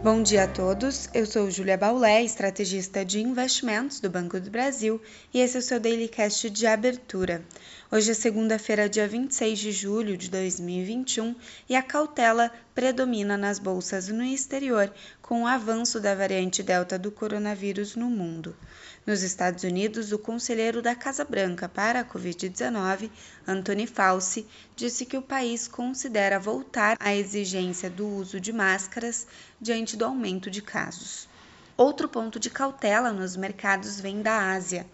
Bom 0.00 0.22
dia 0.22 0.44
a 0.44 0.46
todos, 0.46 1.08
eu 1.12 1.26
sou 1.26 1.50
Julia 1.50 1.76
Baulé, 1.76 2.22
estrategista 2.22 3.04
de 3.04 3.20
investimentos 3.20 3.98
do 3.98 4.08
Banco 4.08 4.38
do 4.38 4.48
Brasil 4.48 5.02
e 5.34 5.40
esse 5.40 5.56
é 5.56 5.58
o 5.58 5.62
seu 5.62 5.80
Daily 5.80 6.06
Cast 6.06 6.48
de 6.48 6.68
abertura. 6.68 7.42
Hoje 7.90 8.12
é 8.12 8.14
segunda-feira, 8.14 8.88
dia 8.88 9.08
26 9.08 9.58
de 9.58 9.72
julho 9.72 10.16
de 10.16 10.30
2021 10.30 11.34
e 11.68 11.74
a 11.74 11.82
cautela 11.82 12.52
predomina 12.78 13.36
nas 13.36 13.58
bolsas 13.58 14.06
no 14.06 14.22
exterior 14.22 14.94
com 15.20 15.42
o 15.42 15.46
avanço 15.48 15.98
da 15.98 16.14
variante 16.14 16.62
Delta 16.62 16.96
do 16.96 17.10
coronavírus 17.10 17.96
no 17.96 18.08
mundo. 18.08 18.56
Nos 19.04 19.24
Estados 19.24 19.64
Unidos, 19.64 20.12
o 20.12 20.18
conselheiro 20.20 20.80
da 20.80 20.94
Casa 20.94 21.24
Branca 21.24 21.68
para 21.68 21.98
a 21.98 22.04
Covid-19, 22.04 23.10
Anthony 23.44 23.84
Fauci, 23.84 24.46
disse 24.76 25.04
que 25.04 25.16
o 25.16 25.22
país 25.22 25.66
considera 25.66 26.38
voltar 26.38 26.96
à 27.00 27.12
exigência 27.16 27.90
do 27.90 28.06
uso 28.06 28.38
de 28.38 28.52
máscaras 28.52 29.26
diante 29.60 29.96
do 29.96 30.04
aumento 30.04 30.48
de 30.48 30.62
casos. 30.62 31.28
Outro 31.76 32.08
ponto 32.08 32.38
de 32.38 32.48
cautela 32.48 33.12
nos 33.12 33.36
mercados 33.36 33.98
vem 33.98 34.22
da 34.22 34.52
Ásia. 34.52 34.86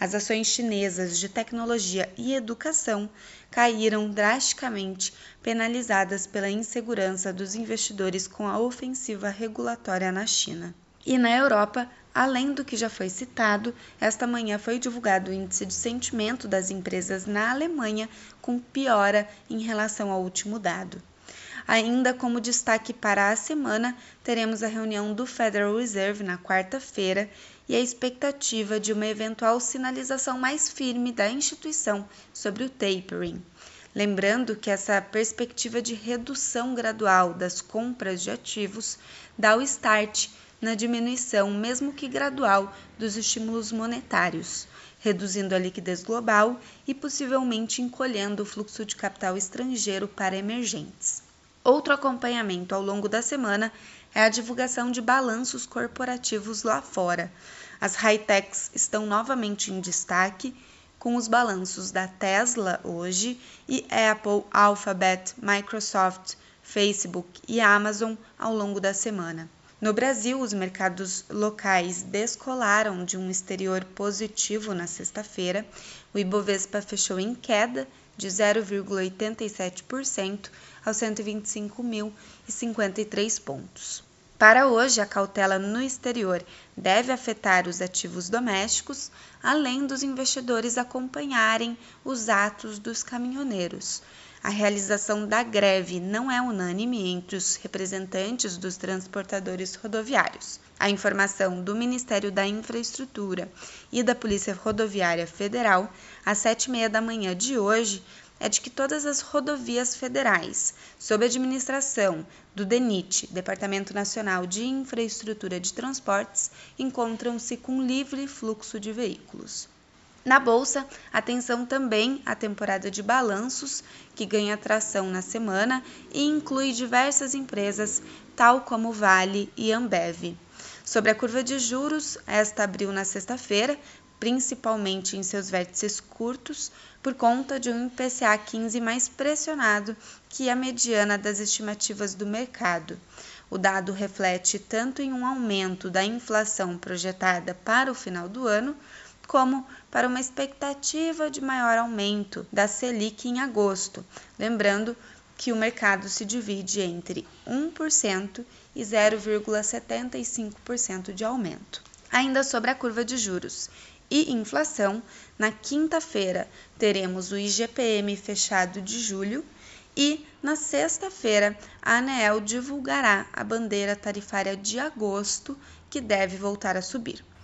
As 0.00 0.14
ações 0.14 0.46
chinesas 0.46 1.18
de 1.18 1.28
tecnologia 1.28 2.08
e 2.16 2.32
educação 2.32 3.10
caíram 3.50 4.08
drasticamente, 4.08 5.12
penalizadas 5.42 6.24
pela 6.24 6.48
insegurança 6.48 7.32
dos 7.32 7.56
investidores 7.56 8.28
com 8.28 8.46
a 8.46 8.60
ofensiva 8.60 9.28
regulatória 9.28 10.12
na 10.12 10.24
China. 10.24 10.72
E 11.04 11.18
na 11.18 11.36
Europa, 11.36 11.90
além 12.14 12.52
do 12.52 12.64
que 12.64 12.76
já 12.76 12.88
foi 12.88 13.08
citado, 13.08 13.74
esta 14.00 14.26
manhã 14.26 14.58
foi 14.58 14.78
divulgado 14.78 15.30
o 15.30 15.34
índice 15.34 15.66
de 15.66 15.74
sentimento 15.74 16.46
das 16.46 16.70
empresas 16.70 17.26
na 17.26 17.50
Alemanha, 17.50 18.08
com 18.40 18.58
piora 18.60 19.28
em 19.50 19.62
relação 19.62 20.12
ao 20.12 20.22
último 20.22 20.60
dado. 20.60 21.02
Ainda 21.70 22.14
como 22.14 22.40
destaque 22.40 22.94
para 22.94 23.30
a 23.30 23.36
semana, 23.36 23.94
teremos 24.24 24.62
a 24.62 24.66
reunião 24.66 25.12
do 25.12 25.26
Federal 25.26 25.76
Reserve 25.76 26.24
na 26.24 26.38
quarta-feira 26.38 27.28
e 27.68 27.76
a 27.76 27.78
expectativa 27.78 28.80
de 28.80 28.90
uma 28.90 29.06
eventual 29.06 29.60
sinalização 29.60 30.38
mais 30.38 30.70
firme 30.70 31.12
da 31.12 31.28
instituição 31.28 32.08
sobre 32.32 32.64
o 32.64 32.70
tapering. 32.70 33.42
Lembrando 33.94 34.56
que 34.56 34.70
essa 34.70 34.98
perspectiva 35.02 35.82
de 35.82 35.92
redução 35.92 36.74
gradual 36.74 37.34
das 37.34 37.60
compras 37.60 38.22
de 38.22 38.30
ativos 38.30 38.98
dá 39.36 39.54
o 39.54 39.60
start 39.60 40.30
na 40.62 40.74
diminuição, 40.74 41.50
mesmo 41.50 41.92
que 41.92 42.08
gradual, 42.08 42.74
dos 42.98 43.14
estímulos 43.14 43.72
monetários, 43.72 44.66
reduzindo 45.00 45.54
a 45.54 45.58
liquidez 45.58 46.02
global 46.02 46.58
e 46.86 46.94
possivelmente 46.94 47.82
encolhendo 47.82 48.42
o 48.42 48.46
fluxo 48.46 48.86
de 48.86 48.96
capital 48.96 49.36
estrangeiro 49.36 50.08
para 50.08 50.34
emergentes. 50.34 51.27
Outro 51.64 51.92
acompanhamento 51.92 52.74
ao 52.74 52.82
longo 52.82 53.08
da 53.08 53.20
semana 53.20 53.72
é 54.14 54.22
a 54.22 54.28
divulgação 54.28 54.90
de 54.90 55.00
balanços 55.00 55.66
corporativos 55.66 56.62
lá 56.62 56.80
fora. 56.80 57.30
As 57.80 57.94
high-techs 57.94 58.70
estão 58.74 59.06
novamente 59.06 59.72
em 59.72 59.80
destaque, 59.80 60.56
com 60.98 61.14
os 61.14 61.28
balanços 61.28 61.90
da 61.90 62.08
Tesla 62.08 62.80
hoje 62.82 63.40
e 63.68 63.86
Apple, 63.90 64.44
Alphabet, 64.50 65.34
Microsoft, 65.40 66.34
Facebook 66.62 67.40
e 67.46 67.60
Amazon 67.60 68.14
ao 68.38 68.54
longo 68.54 68.80
da 68.80 68.92
semana. 68.92 69.48
No 69.80 69.92
Brasil, 69.92 70.40
os 70.40 70.52
mercados 70.52 71.24
locais 71.30 72.02
descolaram 72.02 73.04
de 73.04 73.16
um 73.16 73.30
exterior 73.30 73.84
positivo 73.84 74.74
na 74.74 74.88
sexta-feira. 74.88 75.64
O 76.12 76.18
Ibovespa 76.18 76.82
fechou 76.82 77.20
em 77.20 77.32
queda 77.32 77.86
de 78.16 78.26
0,87% 78.26 80.50
aos 80.84 80.96
125.053 80.96 83.40
pontos. 83.40 84.02
Para 84.36 84.66
hoje, 84.66 85.00
a 85.00 85.06
cautela 85.06 85.60
no 85.60 85.80
exterior 85.80 86.44
deve 86.76 87.12
afetar 87.12 87.68
os 87.68 87.80
ativos 87.80 88.28
domésticos, 88.28 89.12
além 89.40 89.86
dos 89.86 90.02
investidores 90.02 90.76
acompanharem 90.76 91.78
os 92.04 92.28
atos 92.28 92.80
dos 92.80 93.04
caminhoneiros 93.04 94.02
a 94.42 94.50
realização 94.50 95.26
da 95.26 95.42
greve 95.42 95.98
não 95.98 96.30
é 96.30 96.40
unânime 96.40 97.08
entre 97.08 97.36
os 97.36 97.56
representantes 97.56 98.56
dos 98.56 98.76
transportadores 98.76 99.74
rodoviários. 99.74 100.60
A 100.78 100.88
informação 100.88 101.60
do 101.62 101.74
Ministério 101.74 102.30
da 102.30 102.46
Infraestrutura 102.46 103.50
e 103.90 104.02
da 104.02 104.14
Polícia 104.14 104.54
Rodoviária 104.54 105.26
Federal, 105.26 105.92
às 106.24 106.38
sete 106.38 106.66
e 106.66 106.70
meia 106.70 106.88
da 106.88 107.00
manhã 107.00 107.34
de 107.34 107.58
hoje, 107.58 108.02
é 108.40 108.48
de 108.48 108.60
que 108.60 108.70
todas 108.70 109.04
as 109.04 109.20
rodovias 109.20 109.96
federais, 109.96 110.72
sob 110.98 111.24
administração 111.24 112.24
do 112.54 112.64
DENIT, 112.64 113.26
Departamento 113.32 113.92
Nacional 113.92 114.46
de 114.46 114.64
Infraestrutura 114.64 115.58
de 115.58 115.72
Transportes, 115.72 116.50
encontram-se 116.78 117.56
com 117.56 117.82
livre 117.82 118.28
fluxo 118.28 118.78
de 118.78 118.92
veículos. 118.92 119.68
Na 120.28 120.38
bolsa, 120.38 120.86
atenção 121.10 121.64
também 121.64 122.20
à 122.26 122.34
temporada 122.34 122.90
de 122.90 123.02
balanços, 123.02 123.82
que 124.14 124.26
ganha 124.26 124.52
atração 124.52 125.08
na 125.08 125.22
semana 125.22 125.82
e 126.12 126.22
inclui 126.22 126.74
diversas 126.74 127.34
empresas, 127.34 128.02
tal 128.36 128.60
como 128.60 128.92
Vale 128.92 129.50
e 129.56 129.72
Ambev. 129.72 130.36
Sobre 130.84 131.10
a 131.10 131.14
curva 131.14 131.42
de 131.42 131.58
juros, 131.58 132.18
esta 132.26 132.64
abriu 132.64 132.92
na 132.92 133.06
sexta-feira, 133.06 133.78
principalmente 134.20 135.16
em 135.16 135.22
seus 135.22 135.48
vértices 135.48 135.98
curtos, 135.98 136.70
por 137.02 137.14
conta 137.14 137.58
de 137.58 137.70
um 137.70 137.86
IPCA 137.86 138.36
15 138.36 138.82
mais 138.82 139.08
pressionado 139.08 139.96
que 140.28 140.50
a 140.50 140.54
mediana 140.54 141.16
das 141.16 141.40
estimativas 141.40 142.12
do 142.12 142.26
mercado. 142.26 143.00
O 143.48 143.56
dado 143.56 143.92
reflete 143.92 144.58
tanto 144.58 145.00
em 145.00 145.10
um 145.10 145.24
aumento 145.24 145.88
da 145.88 146.04
inflação 146.04 146.76
projetada 146.76 147.54
para 147.54 147.90
o 147.90 147.94
final 147.94 148.28
do 148.28 148.46
ano, 148.46 148.76
como 149.28 149.64
para 149.90 150.08
uma 150.08 150.18
expectativa 150.18 151.30
de 151.30 151.42
maior 151.42 151.76
aumento 151.76 152.46
da 152.50 152.66
Selic 152.66 153.28
em 153.28 153.40
agosto, 153.40 154.02
lembrando 154.38 154.96
que 155.36 155.52
o 155.52 155.56
mercado 155.56 156.08
se 156.08 156.24
divide 156.24 156.80
entre 156.80 157.28
1% 157.46 158.42
e 158.74 158.82
0,75% 158.82 161.12
de 161.12 161.24
aumento. 161.24 161.84
Ainda 162.10 162.42
sobre 162.42 162.70
a 162.70 162.74
curva 162.74 163.04
de 163.04 163.18
juros 163.18 163.68
e 164.10 164.32
inflação, 164.32 165.02
na 165.38 165.52
quinta-feira 165.52 166.48
teremos 166.78 167.30
o 167.30 167.36
IGPM 167.36 168.16
fechado 168.16 168.80
de 168.80 168.98
julho 168.98 169.44
e 169.94 170.26
na 170.42 170.56
sexta-feira 170.56 171.54
a 171.82 171.98
ANEEL 171.98 172.40
divulgará 172.40 173.26
a 173.32 173.44
bandeira 173.44 173.94
tarifária 173.94 174.56
de 174.56 174.78
agosto, 174.78 175.54
que 175.90 176.00
deve 176.00 176.38
voltar 176.38 176.74
a 176.76 176.82
subir. 176.82 177.22